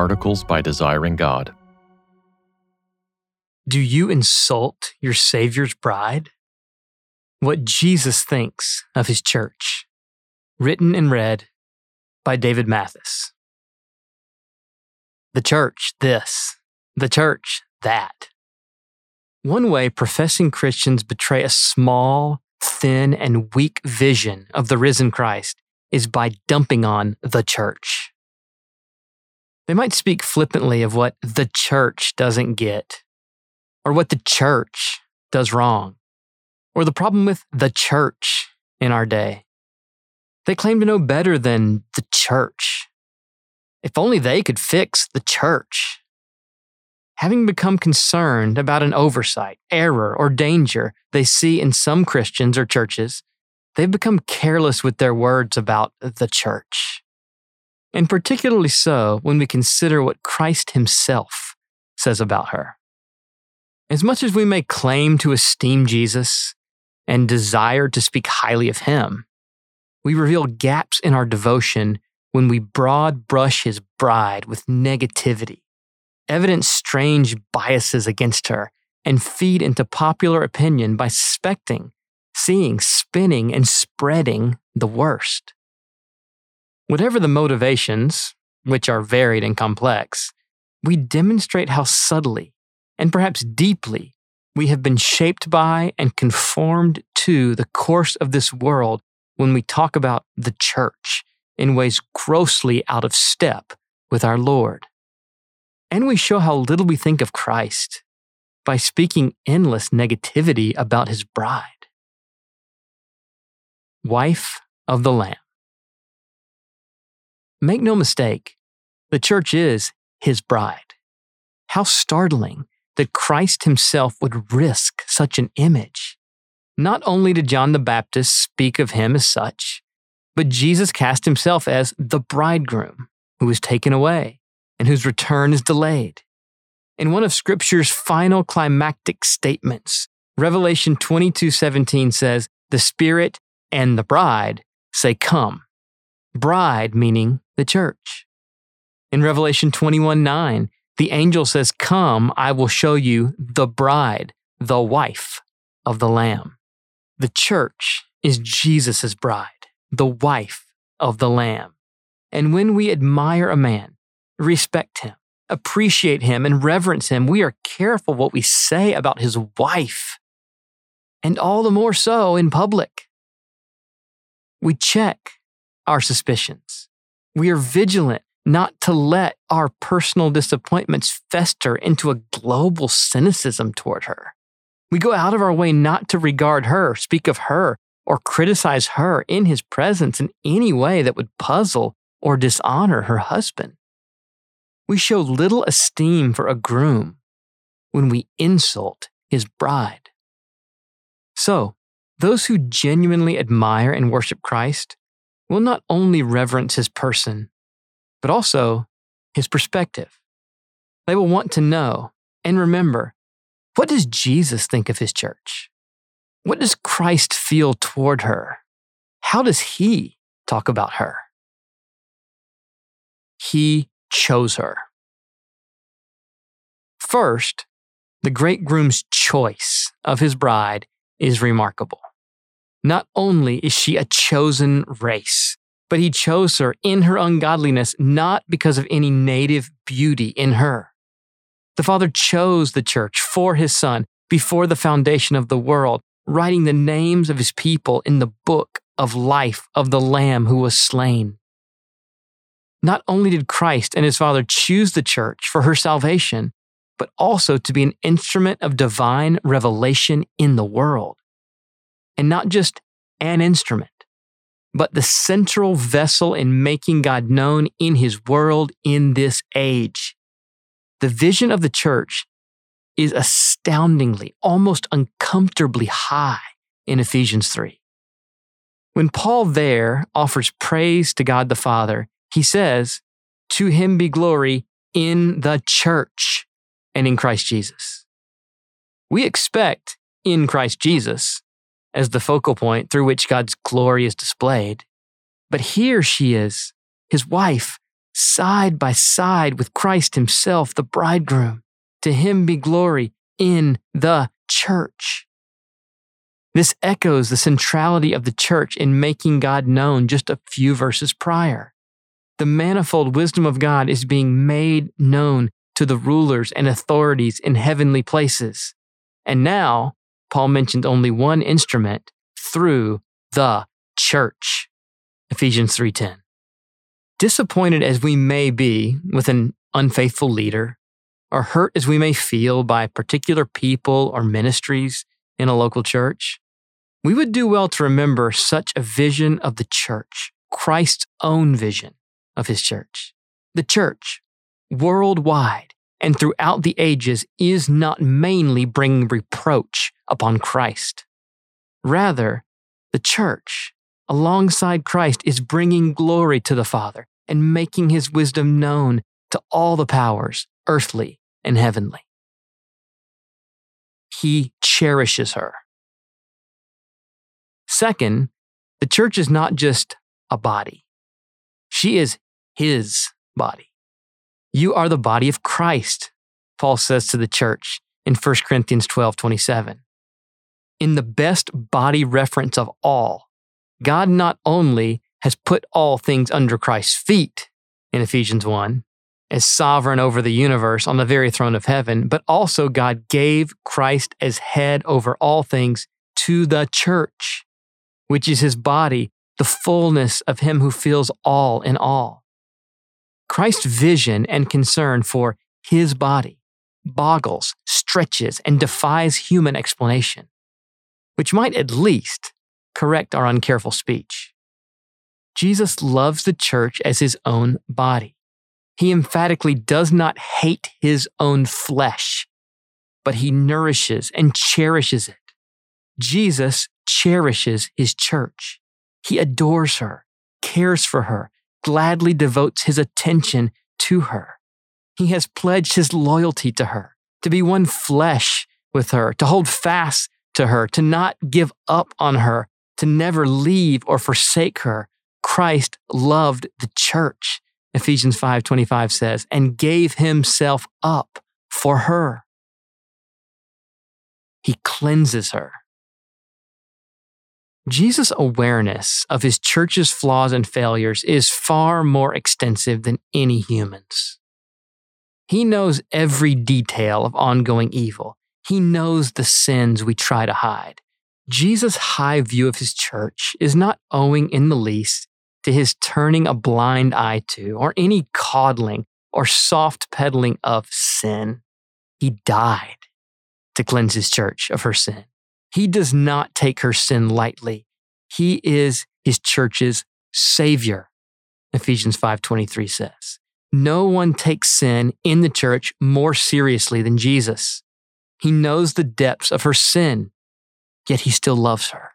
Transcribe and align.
Articles 0.00 0.44
by 0.44 0.62
Desiring 0.62 1.14
God. 1.14 1.54
Do 3.68 3.78
you 3.78 4.08
insult 4.08 4.94
your 4.98 5.12
Savior's 5.12 5.74
bride? 5.74 6.30
What 7.40 7.66
Jesus 7.66 8.24
thinks 8.24 8.82
of 8.94 9.08
his 9.08 9.20
church. 9.20 9.84
Written 10.58 10.94
and 10.94 11.10
read 11.10 11.48
by 12.24 12.36
David 12.36 12.66
Mathis. 12.66 13.34
The 15.34 15.42
church, 15.42 15.92
this. 16.00 16.56
The 16.96 17.10
church, 17.10 17.60
that. 17.82 18.30
One 19.42 19.70
way 19.70 19.90
professing 19.90 20.50
Christians 20.50 21.02
betray 21.02 21.44
a 21.44 21.50
small, 21.50 22.40
thin, 22.58 23.12
and 23.12 23.54
weak 23.54 23.82
vision 23.84 24.46
of 24.54 24.68
the 24.68 24.78
risen 24.78 25.10
Christ 25.10 25.60
is 25.92 26.06
by 26.06 26.36
dumping 26.48 26.86
on 26.86 27.18
the 27.20 27.42
church. 27.42 28.14
They 29.70 29.74
might 29.74 29.92
speak 29.92 30.24
flippantly 30.24 30.82
of 30.82 30.96
what 30.96 31.14
the 31.22 31.48
church 31.54 32.16
doesn't 32.16 32.54
get, 32.54 33.04
or 33.84 33.92
what 33.92 34.08
the 34.08 34.20
church 34.26 34.98
does 35.30 35.52
wrong, 35.52 35.94
or 36.74 36.84
the 36.84 36.90
problem 36.90 37.24
with 37.24 37.44
the 37.52 37.70
church 37.70 38.48
in 38.80 38.90
our 38.90 39.06
day. 39.06 39.44
They 40.44 40.56
claim 40.56 40.80
to 40.80 40.86
know 40.86 40.98
better 40.98 41.38
than 41.38 41.84
the 41.94 42.04
church. 42.12 42.88
If 43.84 43.96
only 43.96 44.18
they 44.18 44.42
could 44.42 44.58
fix 44.58 45.06
the 45.14 45.20
church. 45.20 46.00
Having 47.18 47.46
become 47.46 47.78
concerned 47.78 48.58
about 48.58 48.82
an 48.82 48.92
oversight, 48.92 49.60
error, 49.70 50.12
or 50.18 50.30
danger 50.30 50.94
they 51.12 51.22
see 51.22 51.60
in 51.60 51.72
some 51.72 52.04
Christians 52.04 52.58
or 52.58 52.66
churches, 52.66 53.22
they've 53.76 53.88
become 53.88 54.18
careless 54.18 54.82
with 54.82 54.96
their 54.96 55.14
words 55.14 55.56
about 55.56 55.92
the 56.00 56.26
church. 56.26 56.99
And 57.92 58.08
particularly 58.08 58.68
so 58.68 59.18
when 59.22 59.38
we 59.38 59.46
consider 59.46 60.02
what 60.02 60.22
Christ 60.22 60.72
Himself 60.72 61.56
says 61.96 62.20
about 62.20 62.50
her. 62.50 62.76
As 63.88 64.04
much 64.04 64.22
as 64.22 64.34
we 64.34 64.44
may 64.44 64.62
claim 64.62 65.18
to 65.18 65.32
esteem 65.32 65.86
Jesus 65.86 66.54
and 67.08 67.28
desire 67.28 67.88
to 67.88 68.00
speak 68.00 68.28
highly 68.28 68.68
of 68.68 68.78
Him, 68.78 69.26
we 70.04 70.14
reveal 70.14 70.46
gaps 70.46 71.00
in 71.00 71.12
our 71.12 71.26
devotion 71.26 71.98
when 72.32 72.46
we 72.46 72.60
broad 72.60 73.26
brush 73.26 73.64
His 73.64 73.80
bride 73.98 74.44
with 74.44 74.66
negativity, 74.66 75.62
evidence 76.28 76.68
strange 76.68 77.36
biases 77.52 78.06
against 78.06 78.48
her, 78.48 78.70
and 79.04 79.22
feed 79.22 79.60
into 79.60 79.84
popular 79.84 80.42
opinion 80.42 80.96
by 80.96 81.08
suspecting 81.08 81.92
seeing, 82.34 82.80
spinning, 82.80 83.52
and 83.54 83.66
spreading 83.66 84.58
the 84.74 84.86
worst. 84.86 85.52
Whatever 86.90 87.20
the 87.20 87.28
motivations, 87.28 88.34
which 88.64 88.88
are 88.88 89.00
varied 89.00 89.44
and 89.44 89.56
complex, 89.56 90.32
we 90.82 90.96
demonstrate 90.96 91.68
how 91.68 91.84
subtly 91.84 92.52
and 92.98 93.12
perhaps 93.12 93.44
deeply 93.44 94.16
we 94.56 94.66
have 94.66 94.82
been 94.82 94.96
shaped 94.96 95.48
by 95.48 95.92
and 95.96 96.16
conformed 96.16 97.04
to 97.14 97.54
the 97.54 97.66
course 97.66 98.16
of 98.16 98.32
this 98.32 98.52
world 98.52 99.02
when 99.36 99.54
we 99.54 99.62
talk 99.62 99.94
about 99.94 100.24
the 100.36 100.52
church 100.58 101.22
in 101.56 101.76
ways 101.76 102.00
grossly 102.12 102.82
out 102.88 103.04
of 103.04 103.14
step 103.14 103.72
with 104.10 104.24
our 104.24 104.36
Lord. 104.36 104.88
And 105.92 106.08
we 106.08 106.16
show 106.16 106.40
how 106.40 106.56
little 106.56 106.86
we 106.86 106.96
think 106.96 107.20
of 107.20 107.32
Christ 107.32 108.02
by 108.64 108.76
speaking 108.76 109.34
endless 109.46 109.90
negativity 109.90 110.72
about 110.76 111.06
his 111.06 111.22
bride 111.22 111.86
wife 114.02 114.60
of 114.88 115.04
the 115.04 115.12
Lamb. 115.12 115.36
Make 117.62 117.82
no 117.82 117.94
mistake, 117.94 118.56
the 119.10 119.18
church 119.18 119.52
is 119.52 119.92
his 120.20 120.40
bride. 120.40 120.94
How 121.68 121.84
startling 121.84 122.66
that 122.96 123.12
Christ 123.12 123.64
himself 123.64 124.14
would 124.20 124.52
risk 124.52 125.02
such 125.06 125.38
an 125.38 125.50
image. 125.56 126.18
Not 126.76 127.02
only 127.04 127.32
did 127.32 127.48
John 127.48 127.72
the 127.72 127.78
Baptist 127.78 128.42
speak 128.42 128.78
of 128.78 128.92
him 128.92 129.14
as 129.14 129.26
such, 129.26 129.82
but 130.34 130.48
Jesus 130.48 130.92
cast 130.92 131.24
himself 131.24 131.68
as 131.68 131.92
the 131.98 132.20
bridegroom 132.20 133.08
who 133.40 133.50
is 133.50 133.60
taken 133.60 133.92
away 133.92 134.40
and 134.78 134.88
whose 134.88 135.04
return 135.04 135.52
is 135.52 135.62
delayed. 135.62 136.22
In 136.96 137.12
one 137.12 137.24
of 137.24 137.32
Scripture's 137.32 137.90
final 137.90 138.44
climactic 138.44 139.24
statements, 139.24 140.08
Revelation 140.38 140.96
22:17 140.96 142.10
says, 142.10 142.48
"The 142.70 142.78
Spirit 142.78 143.38
and 143.70 143.98
the 143.98 144.04
bride 144.04 144.64
say, 144.92 145.14
Come. 145.14 145.64
Bride 146.34 146.94
meaning 146.94 147.40
the 147.60 147.64
church. 147.64 148.26
In 149.12 149.22
Revelation 149.22 149.70
21 149.70 150.22
9, 150.22 150.70
the 150.96 151.10
angel 151.12 151.44
says, 151.44 151.70
Come, 151.70 152.32
I 152.36 152.52
will 152.52 152.68
show 152.68 152.94
you 152.94 153.34
the 153.38 153.66
bride, 153.66 154.32
the 154.58 154.80
wife 154.80 155.42
of 155.84 155.98
the 155.98 156.08
Lamb. 156.08 156.56
The 157.18 157.28
church 157.28 158.04
is 158.22 158.38
Jesus' 158.38 159.14
bride, 159.14 159.66
the 159.92 160.06
wife 160.06 160.64
of 160.98 161.18
the 161.18 161.28
Lamb. 161.28 161.74
And 162.32 162.54
when 162.54 162.74
we 162.74 162.90
admire 162.90 163.50
a 163.50 163.56
man, 163.56 163.96
respect 164.38 165.00
him, 165.00 165.16
appreciate 165.50 166.22
him, 166.22 166.46
and 166.46 166.64
reverence 166.64 167.08
him, 167.08 167.26
we 167.26 167.42
are 167.42 167.56
careful 167.62 168.14
what 168.14 168.32
we 168.32 168.40
say 168.40 168.94
about 168.94 169.20
his 169.20 169.36
wife. 169.58 170.18
And 171.22 171.38
all 171.38 171.62
the 171.62 171.70
more 171.70 171.92
so 171.92 172.36
in 172.36 172.50
public. 172.50 173.08
We 174.62 174.74
check 174.74 175.32
our 175.86 176.00
suspicions. 176.00 176.89
We 177.34 177.50
are 177.50 177.56
vigilant 177.56 178.22
not 178.44 178.74
to 178.82 178.92
let 178.92 179.36
our 179.50 179.68
personal 179.80 180.30
disappointments 180.30 181.20
fester 181.30 181.76
into 181.76 182.10
a 182.10 182.20
global 182.32 182.88
cynicism 182.88 183.72
toward 183.74 184.04
her. 184.04 184.34
We 184.90 184.98
go 184.98 185.12
out 185.12 185.34
of 185.34 185.40
our 185.40 185.52
way 185.52 185.72
not 185.72 186.08
to 186.08 186.18
regard 186.18 186.66
her, 186.66 186.94
speak 186.94 187.28
of 187.28 187.38
her, 187.48 187.78
or 188.06 188.18
criticize 188.18 188.88
her 188.88 189.24
in 189.28 189.44
his 189.44 189.62
presence 189.62 190.20
in 190.20 190.30
any 190.44 190.72
way 190.72 191.02
that 191.02 191.16
would 191.16 191.28
puzzle 191.38 191.94
or 192.20 192.36
dishonor 192.36 193.02
her 193.02 193.18
husband. 193.18 193.74
We 194.88 194.98
show 194.98 195.20
little 195.20 195.62
esteem 195.64 196.32
for 196.32 196.48
a 196.48 196.56
groom 196.56 197.18
when 197.92 198.08
we 198.08 198.26
insult 198.38 199.08
his 199.28 199.44
bride. 199.44 200.10
So, 201.36 201.76
those 202.18 202.46
who 202.46 202.58
genuinely 202.58 203.38
admire 203.38 203.92
and 203.92 204.10
worship 204.10 204.42
Christ 204.42 204.96
will 205.50 205.60
not 205.60 205.82
only 205.90 206.22
reverence 206.22 206.76
his 206.76 206.88
person, 206.88 207.50
but 208.22 208.30
also 208.30 208.86
his 209.34 209.48
perspective. 209.48 210.18
They 211.06 211.16
will 211.16 211.26
want 211.26 211.50
to 211.52 211.60
know 211.60 212.12
and 212.44 212.58
remember 212.58 213.14
what 213.76 213.88
does 213.88 214.06
Jesus 214.06 214.66
think 214.66 214.88
of 214.88 214.98
his 214.98 215.12
church? 215.12 215.70
What 216.44 216.60
does 216.60 216.74
Christ 216.74 217.34
feel 217.34 217.74
toward 217.74 218.22
her? 218.22 218.58
How 219.20 219.42
does 219.42 219.60
he 219.60 220.16
talk 220.46 220.68
about 220.68 220.94
her? 220.94 221.16
He 223.38 223.88
chose 224.10 224.56
her. 224.56 224.76
First, 226.98 227.66
the 228.22 228.30
great 228.30 228.64
groom's 228.64 229.04
choice 229.10 229.92
of 230.04 230.20
his 230.20 230.34
bride 230.34 230.86
is 231.18 231.42
remarkable. 231.42 232.00
Not 232.82 233.06
only 233.14 233.58
is 233.58 233.72
she 233.72 233.96
a 233.96 234.06
chosen 234.06 234.84
race, 235.00 235.56
but 235.90 235.98
he 235.98 236.10
chose 236.10 236.56
her 236.58 236.74
in 236.82 237.02
her 237.02 237.18
ungodliness, 237.18 237.94
not 237.98 238.44
because 238.48 238.78
of 238.78 238.86
any 238.90 239.10
native 239.10 239.70
beauty 239.86 240.28
in 240.28 240.52
her. 240.52 240.92
The 241.76 241.82
Father 241.82 242.08
chose 242.08 242.72
the 242.72 242.82
church 242.82 243.20
for 243.20 243.56
his 243.56 243.76
Son 243.76 244.06
before 244.30 244.66
the 244.66 244.76
foundation 244.76 245.36
of 245.36 245.48
the 245.48 245.58
world, 245.58 246.00
writing 246.26 246.64
the 246.64 246.72
names 246.72 247.28
of 247.28 247.38
his 247.38 247.52
people 247.52 248.02
in 248.06 248.18
the 248.18 248.32
book 248.46 248.78
of 248.96 249.14
life 249.14 249.68
of 249.74 249.90
the 249.90 250.00
Lamb 250.00 250.46
who 250.46 250.58
was 250.58 250.78
slain. 250.78 251.38
Not 252.82 253.02
only 253.06 253.28
did 253.28 253.48
Christ 253.48 253.94
and 253.94 254.04
his 254.04 254.16
Father 254.16 254.42
choose 254.42 254.92
the 254.92 255.02
church 255.02 255.48
for 255.48 255.62
her 255.62 255.74
salvation, 255.74 256.52
but 256.98 257.10
also 257.18 257.58
to 257.58 257.72
be 257.72 257.82
an 257.82 257.94
instrument 258.02 258.58
of 258.62 258.76
divine 258.76 259.38
revelation 259.42 260.24
in 260.38 260.56
the 260.56 260.64
world 260.64 261.19
and 262.16 262.28
not 262.28 262.48
just 262.48 262.80
an 263.20 263.40
instrument, 263.40 263.90
but 264.72 264.94
the 264.94 265.02
central 265.02 265.74
vessel 265.74 266.34
in 266.34 266.62
making 266.62 267.02
God 267.02 267.30
known 267.30 267.68
in 267.78 267.96
his 267.96 268.24
world 268.26 268.72
in 268.84 269.14
this 269.14 269.42
age. 269.54 270.16
The 271.00 271.08
vision 271.08 271.50
of 271.50 271.60
the 271.60 271.68
church 271.68 272.26
is 272.96 273.12
astoundingly, 273.12 274.34
almost 274.42 274.86
uncomfortably 274.92 275.86
high 275.86 276.40
in 276.86 277.00
Ephesians 277.00 277.48
3. 277.48 277.80
When 278.92 279.08
Paul 279.08 279.46
there 279.46 280.04
offers 280.14 280.52
praise 280.58 281.14
to 281.14 281.24
God 281.24 281.48
the 281.48 281.54
Father, 281.54 282.08
he 282.34 282.42
says, 282.42 283.00
To 283.50 283.66
him 283.66 283.96
be 283.96 284.08
glory 284.08 284.66
in 284.92 285.40
the 285.40 285.62
church 285.66 286.46
and 286.94 287.06
in 287.06 287.16
Christ 287.16 287.46
Jesus. 287.46 288.04
We 289.10 289.24
expect 289.24 289.96
in 290.24 290.46
Christ 290.46 290.80
Jesus 290.80 291.42
as 291.94 292.10
the 292.10 292.20
focal 292.20 292.54
point 292.54 292.90
through 292.90 293.04
which 293.04 293.28
God's 293.28 293.54
glory 293.54 294.06
is 294.06 294.14
displayed. 294.14 294.84
But 295.50 295.60
here 295.60 296.02
she 296.02 296.34
is, 296.34 296.72
his 297.08 297.26
wife, 297.26 297.78
side 298.14 298.78
by 298.78 298.92
side 298.92 299.58
with 299.58 299.74
Christ 299.74 300.14
Himself, 300.14 300.74
the 300.74 300.82
bridegroom. 300.82 301.62
To 302.02 302.12
Him 302.12 302.46
be 302.46 302.56
glory 302.56 303.12
in 303.38 303.78
the 303.92 304.30
church. 304.48 305.26
This 306.54 306.74
echoes 306.82 307.30
the 307.30 307.36
centrality 307.36 308.12
of 308.12 308.24
the 308.24 308.32
church 308.32 308.76
in 308.76 308.98
making 308.98 309.40
God 309.40 309.66
known 309.66 310.08
just 310.08 310.30
a 310.30 310.40
few 310.48 310.74
verses 310.74 311.12
prior. 311.12 311.72
The 312.38 312.46
manifold 312.46 313.14
wisdom 313.14 313.46
of 313.46 313.58
God 313.58 313.88
is 313.88 314.04
being 314.04 314.46
made 314.46 314.90
known 314.98 315.50
to 315.76 315.86
the 315.86 315.96
rulers 315.96 316.52
and 316.52 316.66
authorities 316.66 317.38
in 317.38 317.54
heavenly 317.54 318.02
places. 318.02 318.74
And 319.24 319.44
now, 319.44 319.94
Paul 320.30 320.48
mentioned 320.48 320.86
only 320.86 321.10
one 321.10 321.42
instrument 321.42 322.10
through 322.38 323.00
the 323.32 323.66
church. 323.98 324.68
Ephesians 325.30 325.76
3:10. 325.76 326.22
Disappointed 327.18 327.82
as 327.82 328.02
we 328.02 328.16
may 328.16 328.50
be 328.50 328.98
with 329.12 329.28
an 329.28 329.54
unfaithful 329.74 330.30
leader, 330.30 330.78
or 331.30 331.42
hurt 331.42 331.72
as 331.76 331.86
we 331.86 331.98
may 331.98 332.12
feel 332.12 332.64
by 332.64 332.86
particular 332.86 333.44
people 333.44 334.10
or 334.14 334.24
ministries 334.24 335.04
in 335.38 335.48
a 335.48 335.56
local 335.56 335.82
church, 335.82 336.40
we 337.04 337.14
would 337.14 337.32
do 337.32 337.46
well 337.46 337.68
to 337.68 337.82
remember 337.82 338.32
such 338.32 338.72
a 338.74 338.80
vision 338.80 339.38
of 339.40 339.56
the 339.56 339.66
church, 339.70 340.32
Christ's 340.50 341.06
own 341.22 341.54
vision 341.54 341.94
of 342.36 342.46
his 342.46 342.62
church. 342.62 343.14
The 343.54 343.62
church, 343.62 344.22
worldwide 344.70 345.74
and 346.00 346.18
throughout 346.18 346.62
the 346.62 346.74
ages, 346.78 347.26
is 347.38 347.68
not 347.68 348.00
mainly 348.00 348.64
bringing 348.64 349.08
reproach 349.08 349.92
upon 350.08 350.38
Christ. 350.38 351.04
Rather, 351.84 352.44
the 352.92 352.98
church, 352.98 353.72
alongside 354.08 354.84
Christ, 354.84 355.22
is 355.24 355.40
bringing 355.40 355.92
glory 355.92 356.40
to 356.40 356.54
the 356.54 356.64
Father 356.64 357.06
and 357.28 357.54
making 357.54 357.90
his 357.90 358.10
wisdom 358.10 358.58
known 358.58 359.02
to 359.30 359.40
all 359.50 359.76
the 359.76 359.86
powers, 359.86 360.46
earthly 360.66 361.20
and 361.44 361.56
heavenly. 361.56 362.00
He 364.20 364.52
cherishes 364.62 365.32
her. 365.34 365.54
Second, 367.68 368.30
the 368.80 368.86
church 368.86 369.16
is 369.16 369.30
not 369.30 369.54
just 369.54 369.96
a 370.30 370.36
body, 370.36 370.84
she 371.68 371.98
is 371.98 372.18
his 372.54 373.08
body. 373.36 373.69
You 374.52 374.74
are 374.74 374.88
the 374.88 374.98
body 374.98 375.28
of 375.28 375.42
Christ, 375.42 376.10
Paul 376.58 376.76
says 376.76 377.06
to 377.08 377.16
the 377.16 377.28
church 377.28 377.80
in 378.04 378.14
1 378.14 378.34
Corinthians 378.44 378.86
12 378.86 379.16
27. 379.16 379.80
In 380.80 380.94
the 380.94 381.02
best 381.02 381.50
body 381.54 382.04
reference 382.04 382.58
of 382.58 382.70
all, 382.82 383.28
God 383.82 384.08
not 384.08 384.38
only 384.44 385.02
has 385.22 385.34
put 385.34 385.64
all 385.72 385.98
things 385.98 386.30
under 386.30 386.58
Christ's 386.58 386.96
feet 386.96 387.48
in 387.92 388.00
Ephesians 388.00 388.44
1, 388.44 388.84
as 389.30 389.44
sovereign 389.44 390.00
over 390.00 390.20
the 390.20 390.32
universe 390.32 390.86
on 390.86 390.96
the 390.96 391.04
very 391.04 391.30
throne 391.30 391.54
of 391.54 391.66
heaven, 391.66 392.08
but 392.08 392.24
also 392.26 392.68
God 392.68 393.08
gave 393.08 393.54
Christ 393.64 394.14
as 394.20 394.38
head 394.38 394.82
over 394.84 395.16
all 395.20 395.42
things 395.42 395.86
to 396.16 396.46
the 396.46 396.68
church, 396.72 397.44
which 398.08 398.26
is 398.26 398.40
his 398.40 398.56
body, 398.56 399.12
the 399.38 399.44
fullness 399.44 400.20
of 400.22 400.40
him 400.40 400.60
who 400.60 400.70
fills 400.70 401.10
all 401.24 401.60
in 401.60 401.76
all. 401.76 402.19
Christ's 403.30 403.64
vision 403.64 404.26
and 404.26 404.50
concern 404.50 405.04
for 405.04 405.36
his 405.62 405.94
body 405.94 406.38
boggles, 406.84 407.54
stretches, 407.64 408.40
and 408.40 408.58
defies 408.58 409.28
human 409.30 409.54
explanation, 409.54 410.28
which 411.14 411.32
might 411.32 411.54
at 411.54 411.70
least 411.70 412.32
correct 412.74 413.14
our 413.14 413.26
uncareful 413.26 413.72
speech. 413.72 414.34
Jesus 415.36 415.80
loves 415.80 416.24
the 416.24 416.32
church 416.32 416.82
as 416.84 416.98
his 416.98 417.16
own 417.24 417.58
body. 417.68 418.16
He 418.76 418.90
emphatically 418.90 419.54
does 419.54 419.92
not 419.92 420.18
hate 420.18 420.70
his 420.80 421.08
own 421.20 421.46
flesh, 421.46 422.26
but 423.04 423.16
he 423.16 423.30
nourishes 423.30 424.10
and 424.12 424.34
cherishes 424.34 425.08
it. 425.08 425.16
Jesus 426.00 426.68
cherishes 426.84 427.70
his 427.76 427.94
church. 427.94 428.60
He 429.06 429.18
adores 429.18 429.78
her, 429.78 430.04
cares 430.42 430.84
for 430.84 431.02
her, 431.02 431.30
gladly 431.62 432.14
devotes 432.14 432.64
his 432.64 432.78
attention 432.78 433.50
to 433.78 434.02
her. 434.02 434.38
He 434.96 435.08
has 435.08 435.26
pledged 435.26 435.74
his 435.74 435.92
loyalty 435.92 436.52
to 436.52 436.66
her, 436.66 436.96
to 437.22 437.30
be 437.30 437.42
one 437.42 437.66
flesh 437.66 438.46
with 438.72 438.90
her, 438.90 439.12
to 439.14 439.26
hold 439.26 439.48
fast 439.48 440.10
to 440.34 440.48
her, 440.48 440.66
to 440.68 440.82
not 440.82 441.16
give 441.28 441.52
up 441.68 441.94
on 441.98 442.16
her, 442.16 442.48
to 442.76 442.86
never 442.86 443.26
leave 443.26 443.82
or 443.86 443.98
forsake 443.98 444.60
her. 444.60 444.88
Christ 445.22 445.78
loved 445.92 446.48
the 446.60 446.70
church, 446.76 447.40
Ephesians 447.74 448.18
5:25 448.18 448.92
says, 448.92 449.26
and 449.30 449.56
gave 449.56 449.94
himself 449.94 450.66
up 450.82 451.18
for 451.50 451.78
her. 451.78 452.24
He 454.42 454.56
cleanses 454.64 455.32
her. 455.32 455.52
Jesus' 457.68 458.12
awareness 458.16 459.04
of 459.10 459.22
his 459.22 459.38
church's 459.38 459.90
flaws 459.90 460.32
and 460.32 460.46
failures 460.46 461.04
is 461.04 461.28
far 461.28 461.84
more 461.84 462.14
extensive 462.14 462.82
than 462.82 462.98
any 463.14 463.40
human's. 463.40 464.18
He 465.28 465.44
knows 465.44 465.82
every 465.92 466.34
detail 466.34 467.04
of 467.04 467.14
ongoing 467.14 467.72
evil. 467.72 468.16
He 468.46 468.58
knows 468.58 469.12
the 469.12 469.24
sins 469.24 469.84
we 469.84 469.94
try 469.94 470.26
to 470.26 470.32
hide. 470.32 470.80
Jesus' 471.28 471.76
high 471.76 472.20
view 472.22 472.48
of 472.48 472.56
his 472.56 472.74
church 472.74 473.36
is 473.38 473.54
not 473.54 473.78
owing 473.92 474.28
in 474.30 474.48
the 474.48 474.56
least 474.56 475.06
to 475.44 475.52
his 475.52 475.74
turning 475.74 476.26
a 476.26 476.34
blind 476.34 476.94
eye 476.94 477.22
to 477.28 477.52
or 477.52 477.72
any 477.76 478.08
coddling 478.12 478.86
or 479.12 479.26
soft 479.26 479.90
pedaling 479.92 480.38
of 480.42 480.66
sin. 480.70 481.42
He 482.00 482.18
died 482.24 482.76
to 483.54 483.62
cleanse 483.62 483.94
his 483.94 484.10
church 484.10 484.50
of 484.50 484.62
her 484.62 484.72
sin. 484.72 485.04
He 485.52 485.66
does 485.66 485.92
not 485.92 486.34
take 486.34 486.60
her 486.60 486.72
sin 486.72 487.08
lightly. 487.08 487.66
He 488.12 488.40
is 488.44 488.86
his 489.04 489.18
church's 489.18 489.84
savior. 490.12 490.90
Ephesians 491.52 491.96
5:23 491.96 492.68
says. 492.68 493.18
No 493.52 493.84
one 493.84 494.14
takes 494.14 494.48
sin 494.48 494.92
in 495.02 495.22
the 495.22 495.28
church 495.28 495.72
more 495.80 496.14
seriously 496.14 496.82
than 496.82 496.96
Jesus. 496.96 497.62
He 498.20 498.30
knows 498.30 498.74
the 498.74 498.84
depths 498.84 499.32
of 499.32 499.42
her 499.42 499.54
sin, 499.54 500.12
yet 500.88 501.00
he 501.00 501.10
still 501.10 501.36
loves 501.36 501.70
her. 501.70 501.92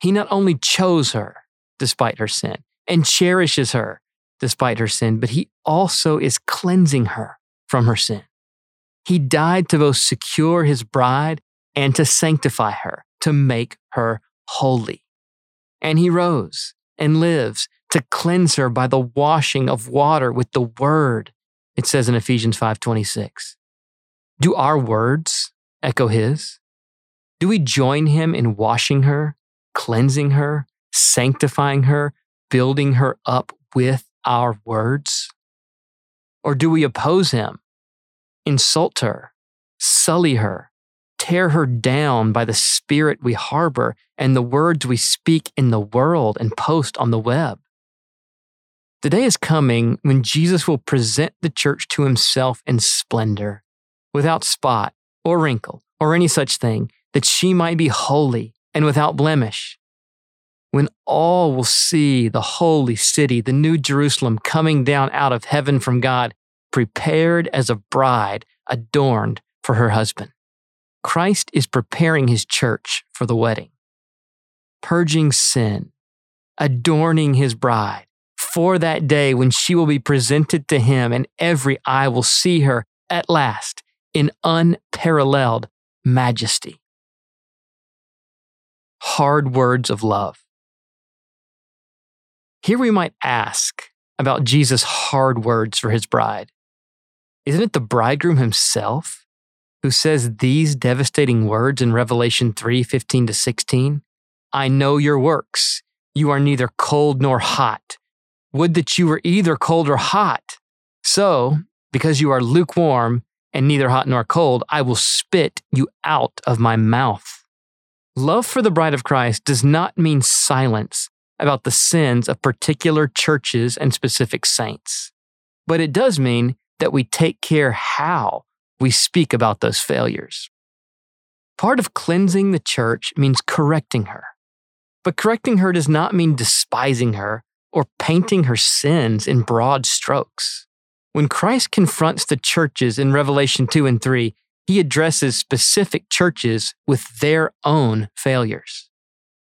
He 0.00 0.12
not 0.12 0.28
only 0.30 0.54
chose 0.54 1.12
her 1.12 1.44
despite 1.78 2.18
her 2.18 2.28
sin 2.28 2.64
and 2.86 3.04
cherishes 3.04 3.72
her 3.72 4.00
despite 4.40 4.78
her 4.78 4.88
sin, 4.88 5.18
but 5.20 5.30
he 5.30 5.50
also 5.64 6.18
is 6.18 6.38
cleansing 6.38 7.06
her 7.06 7.38
from 7.68 7.86
her 7.86 7.96
sin. 7.96 8.22
He 9.04 9.18
died 9.18 9.68
to 9.68 9.78
both 9.78 9.96
secure 9.98 10.64
his 10.64 10.82
bride 10.82 11.42
and 11.76 11.94
to 11.94 12.04
sanctify 12.04 12.72
her, 12.72 13.04
to 13.20 13.32
make 13.32 13.76
her 13.90 14.22
holy. 14.48 15.04
And 15.80 15.98
he 15.98 16.10
rose 16.10 16.74
and 16.98 17.20
lives 17.20 17.68
to 17.90 18.02
cleanse 18.10 18.56
her 18.56 18.68
by 18.68 18.86
the 18.86 18.98
washing 18.98 19.68
of 19.68 19.88
water 19.88 20.32
with 20.32 20.50
the 20.52 20.62
word. 20.62 21.32
It 21.76 21.86
says 21.86 22.08
in 22.08 22.14
Ephesians 22.14 22.56
5:26. 22.58 23.56
Do 24.40 24.54
our 24.54 24.78
words 24.78 25.52
echo 25.82 26.08
his? 26.08 26.58
Do 27.38 27.48
we 27.48 27.58
join 27.58 28.06
him 28.06 28.34
in 28.34 28.56
washing 28.56 29.02
her, 29.02 29.36
cleansing 29.74 30.32
her, 30.32 30.66
sanctifying 30.92 31.84
her, 31.84 32.14
building 32.50 32.94
her 32.94 33.18
up 33.26 33.52
with 33.74 34.08
our 34.24 34.58
words? 34.64 35.28
Or 36.42 36.54
do 36.54 36.70
we 36.70 36.82
oppose 36.82 37.32
him, 37.32 37.60
insult 38.46 39.00
her, 39.00 39.32
sully 39.78 40.36
her, 40.36 40.70
tear 41.26 41.48
her 41.48 41.66
down 41.66 42.30
by 42.30 42.44
the 42.44 42.54
spirit 42.54 43.18
we 43.20 43.32
harbor 43.32 43.96
and 44.16 44.36
the 44.36 44.42
words 44.42 44.86
we 44.86 44.96
speak 44.96 45.50
in 45.56 45.70
the 45.70 45.80
world 45.80 46.38
and 46.38 46.56
post 46.56 46.96
on 46.98 47.10
the 47.10 47.18
web. 47.18 47.58
The 49.02 49.10
day 49.10 49.24
is 49.24 49.36
coming 49.36 49.98
when 50.02 50.22
Jesus 50.22 50.68
will 50.68 50.78
present 50.78 51.32
the 51.42 51.50
church 51.50 51.88
to 51.88 52.02
himself 52.02 52.62
in 52.64 52.78
splendor, 52.78 53.64
without 54.14 54.44
spot 54.44 54.94
or 55.24 55.40
wrinkle 55.40 55.82
or 55.98 56.14
any 56.14 56.28
such 56.28 56.58
thing, 56.58 56.92
that 57.12 57.24
she 57.24 57.52
might 57.52 57.76
be 57.76 57.88
holy 57.88 58.54
and 58.72 58.84
without 58.84 59.16
blemish. 59.16 59.80
When 60.70 60.88
all 61.06 61.56
will 61.56 61.64
see 61.64 62.28
the 62.28 62.40
holy 62.60 62.94
city, 62.94 63.40
the 63.40 63.52
new 63.52 63.78
Jerusalem 63.78 64.38
coming 64.38 64.84
down 64.84 65.10
out 65.12 65.32
of 65.32 65.46
heaven 65.46 65.80
from 65.80 66.00
God, 66.00 66.34
prepared 66.70 67.48
as 67.52 67.68
a 67.68 67.82
bride 67.90 68.44
adorned 68.68 69.40
for 69.64 69.74
her 69.74 69.90
husband. 69.90 70.30
Christ 71.06 71.50
is 71.52 71.68
preparing 71.68 72.26
his 72.26 72.44
church 72.44 73.04
for 73.12 73.26
the 73.26 73.36
wedding, 73.36 73.70
purging 74.82 75.30
sin, 75.30 75.92
adorning 76.58 77.34
his 77.34 77.54
bride 77.54 78.06
for 78.36 78.76
that 78.76 79.06
day 79.06 79.32
when 79.32 79.52
she 79.52 79.76
will 79.76 79.86
be 79.86 80.00
presented 80.00 80.66
to 80.66 80.80
him 80.80 81.12
and 81.12 81.28
every 81.38 81.78
eye 81.86 82.08
will 82.08 82.24
see 82.24 82.62
her 82.62 82.86
at 83.08 83.30
last 83.30 83.84
in 84.14 84.32
unparalleled 84.42 85.68
majesty. 86.04 86.80
Hard 89.00 89.54
words 89.54 89.90
of 89.90 90.02
love. 90.02 90.44
Here 92.62 92.78
we 92.78 92.90
might 92.90 93.14
ask 93.22 93.90
about 94.18 94.42
Jesus' 94.42 94.82
hard 94.82 95.44
words 95.44 95.78
for 95.78 95.90
his 95.90 96.04
bride? 96.04 96.50
Isn't 97.44 97.62
it 97.62 97.74
the 97.74 97.80
bridegroom 97.80 98.38
himself 98.38 99.25
who 99.86 99.90
says 99.92 100.38
these 100.38 100.74
devastating 100.74 101.46
words 101.46 101.80
in 101.80 101.92
Revelation 101.92 102.52
3 102.52 102.82
15 102.82 103.28
to 103.28 103.32
16? 103.32 104.02
I 104.52 104.66
know 104.66 104.96
your 104.96 105.16
works. 105.16 105.80
You 106.12 106.28
are 106.30 106.40
neither 106.40 106.70
cold 106.76 107.22
nor 107.22 107.38
hot. 107.38 107.96
Would 108.52 108.74
that 108.74 108.98
you 108.98 109.06
were 109.06 109.20
either 109.22 109.54
cold 109.54 109.88
or 109.88 109.96
hot. 109.96 110.58
So, 111.04 111.58
because 111.92 112.20
you 112.20 112.32
are 112.32 112.40
lukewarm 112.40 113.22
and 113.52 113.68
neither 113.68 113.88
hot 113.88 114.08
nor 114.08 114.24
cold, 114.24 114.64
I 114.68 114.82
will 114.82 114.96
spit 114.96 115.62
you 115.70 115.86
out 116.02 116.40
of 116.48 116.58
my 116.58 116.74
mouth. 116.74 117.44
Love 118.16 118.44
for 118.44 118.62
the 118.62 118.72
bride 118.72 118.92
of 118.94 119.04
Christ 119.04 119.44
does 119.44 119.62
not 119.62 119.96
mean 119.96 120.20
silence 120.20 121.10
about 121.38 121.62
the 121.62 121.70
sins 121.70 122.28
of 122.28 122.42
particular 122.42 123.06
churches 123.06 123.76
and 123.76 123.94
specific 123.94 124.46
saints, 124.46 125.12
but 125.64 125.78
it 125.78 125.92
does 125.92 126.18
mean 126.18 126.56
that 126.80 126.92
we 126.92 127.04
take 127.04 127.40
care 127.40 127.70
how 127.70 128.42
we 128.80 128.90
speak 128.90 129.32
about 129.32 129.60
those 129.60 129.80
failures. 129.80 130.50
Part 131.58 131.78
of 131.78 131.94
cleansing 131.94 132.52
the 132.52 132.58
church 132.58 133.12
means 133.16 133.40
correcting 133.40 134.06
her. 134.06 134.24
But 135.04 135.16
correcting 135.16 135.58
her 135.58 135.72
does 135.72 135.88
not 135.88 136.14
mean 136.14 136.36
despising 136.36 137.14
her 137.14 137.44
or 137.72 137.86
painting 137.98 138.44
her 138.44 138.56
sins 138.56 139.26
in 139.26 139.42
broad 139.42 139.86
strokes. 139.86 140.66
When 141.12 141.28
Christ 141.28 141.70
confronts 141.70 142.26
the 142.26 142.36
churches 142.36 142.98
in 142.98 143.12
Revelation 143.12 143.66
2 143.66 143.86
and 143.86 144.02
3, 144.02 144.34
he 144.66 144.80
addresses 144.80 145.36
specific 145.36 146.10
churches 146.10 146.74
with 146.86 147.20
their 147.20 147.52
own 147.64 148.08
failures. 148.16 148.90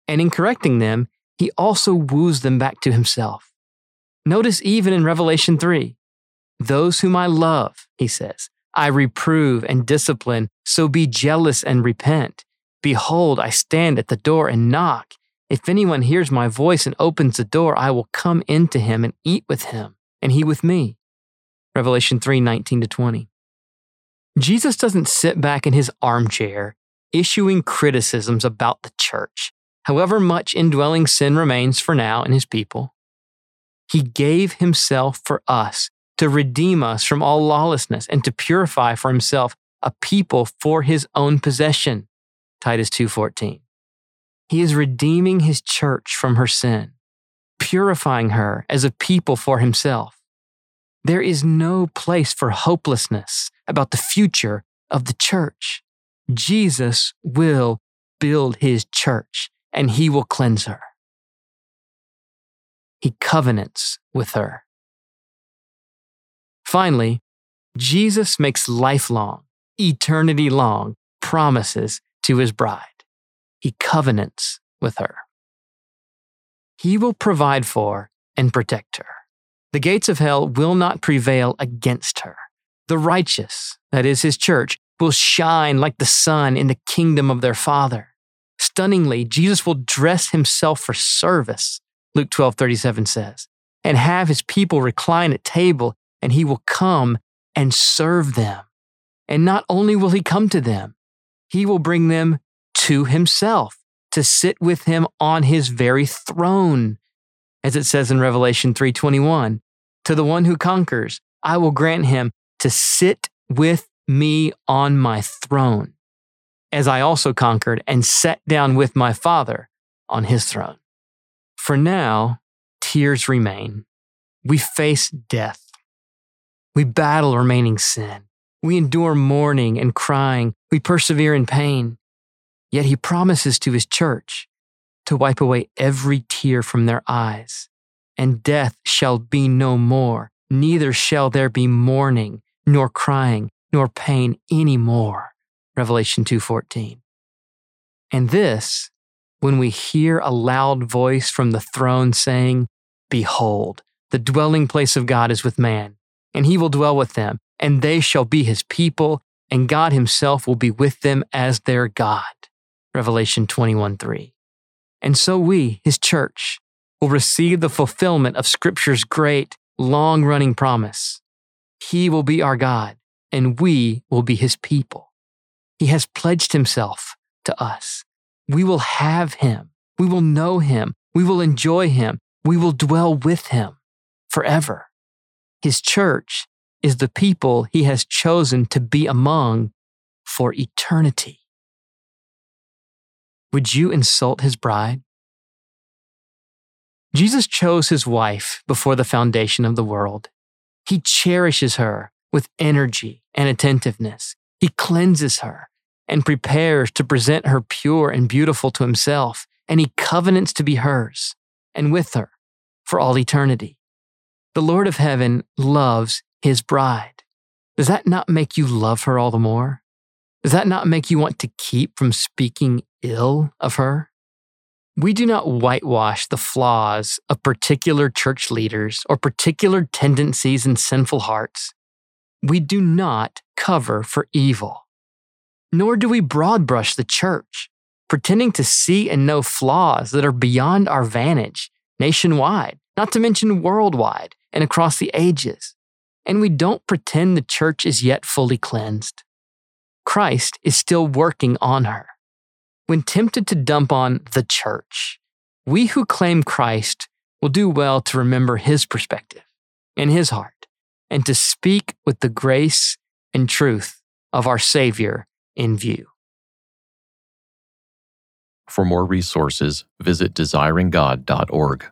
And 0.08 0.20
in 0.20 0.30
correcting 0.30 0.78
them, 0.78 1.08
he 1.36 1.50
also 1.58 1.94
woos 1.94 2.40
them 2.40 2.58
back 2.58 2.80
to 2.80 2.92
himself. 2.92 3.52
Notice 4.24 4.60
even 4.62 4.92
in 4.92 5.04
Revelation 5.04 5.58
3, 5.58 5.96
those 6.58 7.00
whom 7.00 7.16
I 7.16 7.26
love, 7.26 7.86
he 7.98 8.06
says, 8.06 8.50
I 8.74 8.86
reprove 8.86 9.64
and 9.64 9.86
discipline, 9.86 10.48
so 10.64 10.88
be 10.88 11.06
jealous 11.06 11.62
and 11.62 11.84
repent. 11.84 12.44
Behold, 12.82 13.38
I 13.40 13.50
stand 13.50 13.98
at 13.98 14.08
the 14.08 14.16
door 14.16 14.48
and 14.48 14.70
knock. 14.70 15.14
If 15.48 15.68
anyone 15.68 16.02
hears 16.02 16.30
my 16.30 16.48
voice 16.48 16.86
and 16.86 16.94
opens 16.98 17.36
the 17.36 17.44
door, 17.44 17.78
I 17.78 17.90
will 17.90 18.08
come 18.12 18.42
into 18.46 18.78
him 18.78 19.04
and 19.04 19.14
eat 19.24 19.44
with 19.48 19.64
him, 19.64 19.96
and 20.22 20.32
he 20.32 20.44
with 20.44 20.62
me. 20.62 20.96
Revelation 21.74 22.20
3 22.20 22.40
19 22.40 22.80
to 22.82 22.86
20. 22.86 23.28
Jesus 24.38 24.76
doesn't 24.76 25.08
sit 25.08 25.40
back 25.40 25.66
in 25.66 25.72
his 25.72 25.90
armchair 26.00 26.76
issuing 27.12 27.62
criticisms 27.62 28.44
about 28.44 28.82
the 28.82 28.92
church, 28.98 29.52
however 29.84 30.20
much 30.20 30.54
indwelling 30.54 31.06
sin 31.06 31.36
remains 31.36 31.80
for 31.80 31.94
now 31.94 32.22
in 32.22 32.32
his 32.32 32.44
people. 32.44 32.94
He 33.90 34.02
gave 34.02 34.54
himself 34.54 35.20
for 35.24 35.42
us 35.48 35.90
to 36.20 36.28
redeem 36.28 36.82
us 36.82 37.02
from 37.02 37.22
all 37.22 37.46
lawlessness 37.46 38.06
and 38.08 38.22
to 38.22 38.30
purify 38.30 38.94
for 38.94 39.10
himself 39.10 39.56
a 39.82 39.90
people 40.02 40.46
for 40.60 40.82
his 40.82 41.08
own 41.14 41.38
possession. 41.38 42.06
Titus 42.60 42.90
2:14. 42.90 43.62
He 44.46 44.60
is 44.60 44.74
redeeming 44.74 45.40
his 45.40 45.62
church 45.62 46.14
from 46.14 46.36
her 46.36 46.46
sin, 46.46 46.92
purifying 47.58 48.30
her 48.30 48.66
as 48.68 48.84
a 48.84 48.90
people 48.90 49.34
for 49.34 49.60
himself. 49.60 50.20
There 51.04 51.22
is 51.22 51.42
no 51.42 51.86
place 51.94 52.34
for 52.34 52.50
hopelessness 52.50 53.50
about 53.66 53.90
the 53.90 53.96
future 53.96 54.62
of 54.90 55.06
the 55.06 55.14
church. 55.14 55.82
Jesus 56.30 57.14
will 57.22 57.80
build 58.18 58.56
his 58.56 58.84
church 58.84 59.50
and 59.72 59.92
he 59.92 60.10
will 60.10 60.24
cleanse 60.24 60.66
her. 60.66 60.82
He 63.00 63.14
covenants 63.20 63.98
with 64.12 64.32
her. 64.32 64.64
Finally, 66.70 67.18
Jesus 67.76 68.38
makes 68.38 68.68
lifelong, 68.68 69.42
eternity 69.76 70.48
long 70.48 70.94
promises 71.20 72.00
to 72.22 72.36
his 72.36 72.52
bride. 72.52 73.02
He 73.58 73.74
covenants 73.80 74.60
with 74.80 74.98
her. 74.98 75.16
He 76.78 76.96
will 76.96 77.12
provide 77.12 77.66
for 77.66 78.10
and 78.36 78.52
protect 78.52 78.98
her. 78.98 79.06
The 79.72 79.80
gates 79.80 80.08
of 80.08 80.20
hell 80.20 80.46
will 80.46 80.76
not 80.76 81.00
prevail 81.00 81.56
against 81.58 82.20
her. 82.20 82.36
The 82.86 82.98
righteous, 82.98 83.76
that 83.90 84.06
is 84.06 84.22
his 84.22 84.36
church, 84.36 84.78
will 85.00 85.10
shine 85.10 85.78
like 85.78 85.98
the 85.98 86.06
sun 86.06 86.56
in 86.56 86.68
the 86.68 86.78
kingdom 86.86 87.32
of 87.32 87.40
their 87.40 87.54
Father. 87.54 88.10
Stunningly, 88.60 89.24
Jesus 89.24 89.66
will 89.66 89.74
dress 89.74 90.30
himself 90.30 90.78
for 90.78 90.94
service, 90.94 91.80
Luke 92.14 92.30
12 92.30 92.54
37 92.54 93.06
says, 93.06 93.48
and 93.82 93.96
have 93.96 94.28
his 94.28 94.42
people 94.42 94.80
recline 94.80 95.32
at 95.32 95.42
table, 95.42 95.96
and 96.22 96.32
he 96.32 96.44
will 96.44 96.62
come 96.66 97.18
and 97.54 97.74
serve 97.74 98.34
them. 98.34 98.64
And 99.28 99.44
not 99.44 99.64
only 99.68 99.96
will 99.96 100.10
he 100.10 100.22
come 100.22 100.48
to 100.50 100.60
them, 100.60 100.94
he 101.48 101.66
will 101.66 101.78
bring 101.78 102.08
them 102.08 102.38
to 102.74 103.04
himself 103.04 103.78
to 104.12 104.24
sit 104.24 104.60
with 104.60 104.84
him 104.84 105.06
on 105.20 105.44
his 105.44 105.68
very 105.68 106.06
throne 106.06 106.98
as 107.62 107.76
it 107.76 107.84
says 107.84 108.10
in 108.10 108.20
Revelation 108.20 108.74
3:21, 108.74 109.60
to 110.04 110.14
the 110.14 110.24
one 110.24 110.44
who 110.44 110.56
conquers, 110.56 111.20
I 111.42 111.56
will 111.56 111.70
grant 111.70 112.06
him 112.06 112.32
to 112.58 112.70
sit 112.70 113.28
with 113.48 113.88
me 114.06 114.52
on 114.66 114.98
my 114.98 115.20
throne, 115.20 115.94
as 116.72 116.88
I 116.88 117.00
also 117.00 117.32
conquered 117.32 117.82
and 117.86 118.04
sat 118.04 118.40
down 118.48 118.74
with 118.74 118.96
my 118.96 119.12
Father 119.12 119.68
on 120.08 120.24
his 120.24 120.44
throne. 120.44 120.78
For 121.56 121.76
now, 121.76 122.40
tears 122.80 123.28
remain. 123.28 123.84
We 124.42 124.58
face 124.58 125.10
death. 125.10 125.69
We 126.74 126.84
battle 126.84 127.36
remaining 127.36 127.78
sin. 127.78 128.22
We 128.62 128.76
endure 128.76 129.14
mourning 129.14 129.78
and 129.78 129.94
crying. 129.94 130.54
We 130.70 130.80
persevere 130.80 131.34
in 131.34 131.46
pain. 131.46 131.98
Yet 132.70 132.84
he 132.84 132.96
promises 132.96 133.58
to 133.60 133.72
his 133.72 133.86
church 133.86 134.48
to 135.06 135.16
wipe 135.16 135.40
away 135.40 135.68
every 135.76 136.24
tear 136.28 136.62
from 136.62 136.86
their 136.86 137.02
eyes. 137.08 137.68
And 138.16 138.42
death 138.42 138.76
shall 138.84 139.18
be 139.18 139.48
no 139.48 139.76
more, 139.76 140.30
neither 140.50 140.92
shall 140.92 141.30
there 141.30 141.48
be 141.48 141.66
mourning, 141.66 142.42
nor 142.66 142.88
crying, 142.88 143.50
nor 143.72 143.88
pain 143.88 144.38
any 144.50 144.76
more. 144.76 145.30
Revelation 145.76 146.24
2:14. 146.24 147.00
And 148.12 148.30
this, 148.30 148.90
when 149.40 149.58
we 149.58 149.70
hear 149.70 150.18
a 150.18 150.30
loud 150.30 150.84
voice 150.84 151.30
from 151.30 151.52
the 151.52 151.60
throne 151.60 152.12
saying, 152.12 152.68
Behold, 153.08 153.82
the 154.10 154.18
dwelling 154.18 154.68
place 154.68 154.96
of 154.96 155.06
God 155.06 155.30
is 155.30 155.42
with 155.42 155.58
man, 155.58 155.96
and 156.34 156.46
he 156.46 156.56
will 156.56 156.68
dwell 156.68 156.96
with 156.96 157.14
them, 157.14 157.38
and 157.58 157.82
they 157.82 158.00
shall 158.00 158.24
be 158.24 158.44
his 158.44 158.62
people, 158.64 159.22
and 159.50 159.68
God 159.68 159.92
himself 159.92 160.46
will 160.46 160.56
be 160.56 160.70
with 160.70 161.00
them 161.00 161.24
as 161.32 161.60
their 161.60 161.88
God. 161.88 162.24
Revelation 162.94 163.46
21 163.46 163.96
3. 163.96 164.34
And 165.02 165.16
so 165.16 165.38
we, 165.38 165.80
his 165.84 165.98
church, 165.98 166.58
will 167.00 167.08
receive 167.08 167.60
the 167.60 167.70
fulfillment 167.70 168.36
of 168.36 168.46
Scripture's 168.46 169.04
great, 169.04 169.56
long 169.78 170.24
running 170.24 170.54
promise. 170.54 171.20
He 171.82 172.10
will 172.10 172.22
be 172.22 172.42
our 172.42 172.56
God, 172.56 172.96
and 173.32 173.58
we 173.58 174.02
will 174.10 174.22
be 174.22 174.34
his 174.34 174.56
people. 174.56 175.12
He 175.78 175.86
has 175.86 176.06
pledged 176.06 176.52
himself 176.52 177.16
to 177.44 177.62
us. 177.62 178.04
We 178.48 178.64
will 178.64 178.80
have 178.80 179.34
him. 179.34 179.70
We 179.98 180.06
will 180.06 180.20
know 180.20 180.58
him. 180.58 180.94
We 181.14 181.24
will 181.24 181.40
enjoy 181.40 181.88
him. 181.88 182.18
We 182.44 182.56
will 182.56 182.72
dwell 182.72 183.14
with 183.14 183.48
him 183.48 183.78
forever. 184.28 184.89
His 185.62 185.80
church 185.80 186.46
is 186.82 186.96
the 186.96 187.08
people 187.08 187.66
he 187.72 187.84
has 187.84 188.04
chosen 188.04 188.66
to 188.66 188.80
be 188.80 189.06
among 189.06 189.72
for 190.24 190.54
eternity. 190.54 191.40
Would 193.52 193.74
you 193.74 193.90
insult 193.90 194.40
his 194.40 194.56
bride? 194.56 195.02
Jesus 197.14 197.46
chose 197.46 197.88
his 197.88 198.06
wife 198.06 198.62
before 198.68 198.94
the 198.94 199.04
foundation 199.04 199.64
of 199.64 199.74
the 199.74 199.84
world. 199.84 200.28
He 200.88 201.00
cherishes 201.00 201.76
her 201.76 202.12
with 202.32 202.48
energy 202.58 203.22
and 203.34 203.48
attentiveness. 203.48 204.36
He 204.60 204.68
cleanses 204.68 205.40
her 205.40 205.68
and 206.06 206.24
prepares 206.24 206.90
to 206.92 207.04
present 207.04 207.46
her 207.46 207.60
pure 207.60 208.10
and 208.10 208.28
beautiful 208.28 208.70
to 208.72 208.84
himself, 208.84 209.46
and 209.68 209.80
he 209.80 209.92
covenants 209.96 210.52
to 210.54 210.62
be 210.62 210.76
hers 210.76 211.34
and 211.74 211.92
with 211.92 212.14
her 212.14 212.30
for 212.84 213.00
all 213.00 213.18
eternity. 213.18 213.79
The 214.54 214.62
Lord 214.62 214.88
of 214.88 214.96
heaven 214.96 215.44
loves 215.56 216.22
his 216.42 216.60
bride. 216.60 217.22
Does 217.76 217.86
that 217.86 218.06
not 218.06 218.28
make 218.28 218.56
you 218.56 218.66
love 218.66 219.04
her 219.04 219.18
all 219.18 219.30
the 219.30 219.38
more? 219.38 219.82
Does 220.42 220.50
that 220.52 220.66
not 220.66 220.88
make 220.88 221.10
you 221.10 221.18
want 221.18 221.38
to 221.38 221.52
keep 221.56 221.96
from 221.96 222.12
speaking 222.12 222.82
ill 223.02 223.52
of 223.60 223.76
her? 223.76 224.10
We 224.96 225.12
do 225.12 225.24
not 225.24 225.46
whitewash 225.46 226.26
the 226.26 226.36
flaws 226.36 227.20
of 227.28 227.42
particular 227.44 228.10
church 228.10 228.50
leaders 228.50 229.04
or 229.08 229.16
particular 229.16 229.88
tendencies 229.92 230.66
and 230.66 230.78
sinful 230.78 231.20
hearts. 231.20 231.72
We 232.42 232.58
do 232.58 232.80
not 232.80 233.42
cover 233.56 234.02
for 234.02 234.26
evil. 234.32 234.86
Nor 235.72 235.96
do 235.96 236.08
we 236.08 236.20
broad 236.20 236.66
brush 236.66 236.94
the 236.96 237.04
church, 237.04 237.70
pretending 238.08 238.50
to 238.52 238.64
see 238.64 239.08
and 239.08 239.26
know 239.26 239.42
flaws 239.42 240.10
that 240.10 240.24
are 240.24 240.32
beyond 240.32 240.88
our 240.88 241.04
vantage 241.04 241.70
nationwide, 242.00 242.80
not 242.96 243.12
to 243.12 243.20
mention 243.20 243.62
worldwide, 243.62 244.34
and 244.52 244.64
across 244.64 244.98
the 244.98 245.10
ages, 245.14 245.74
and 246.26 246.40
we 246.40 246.48
don't 246.48 246.86
pretend 246.86 247.36
the 247.36 247.42
church 247.42 247.86
is 247.86 248.02
yet 248.02 248.24
fully 248.24 248.58
cleansed. 248.58 249.22
Christ 250.04 250.58
is 250.62 250.76
still 250.76 251.06
working 251.06 251.56
on 251.60 251.84
her. 251.84 252.06
When 252.86 253.02
tempted 253.02 253.46
to 253.48 253.54
dump 253.54 253.92
on 253.92 254.20
the 254.32 254.42
church, 254.42 255.20
we 255.66 255.86
who 255.86 256.04
claim 256.04 256.42
Christ 256.42 257.08
will 257.40 257.48
do 257.48 257.68
well 257.68 258.00
to 258.00 258.18
remember 258.18 258.56
his 258.56 258.86
perspective 258.86 259.42
and 259.96 260.10
his 260.10 260.30
heart 260.30 260.66
and 261.10 261.24
to 261.26 261.34
speak 261.34 261.94
with 262.04 262.20
the 262.20 262.28
grace 262.28 262.96
and 263.32 263.48
truth 263.48 264.00
of 264.32 264.46
our 264.46 264.58
Savior 264.58 265.26
in 265.56 265.76
view. 265.76 266.06
For 268.68 268.84
more 268.84 269.04
resources, 269.04 269.84
visit 270.00 270.32
desiringgod.org. 270.32 271.86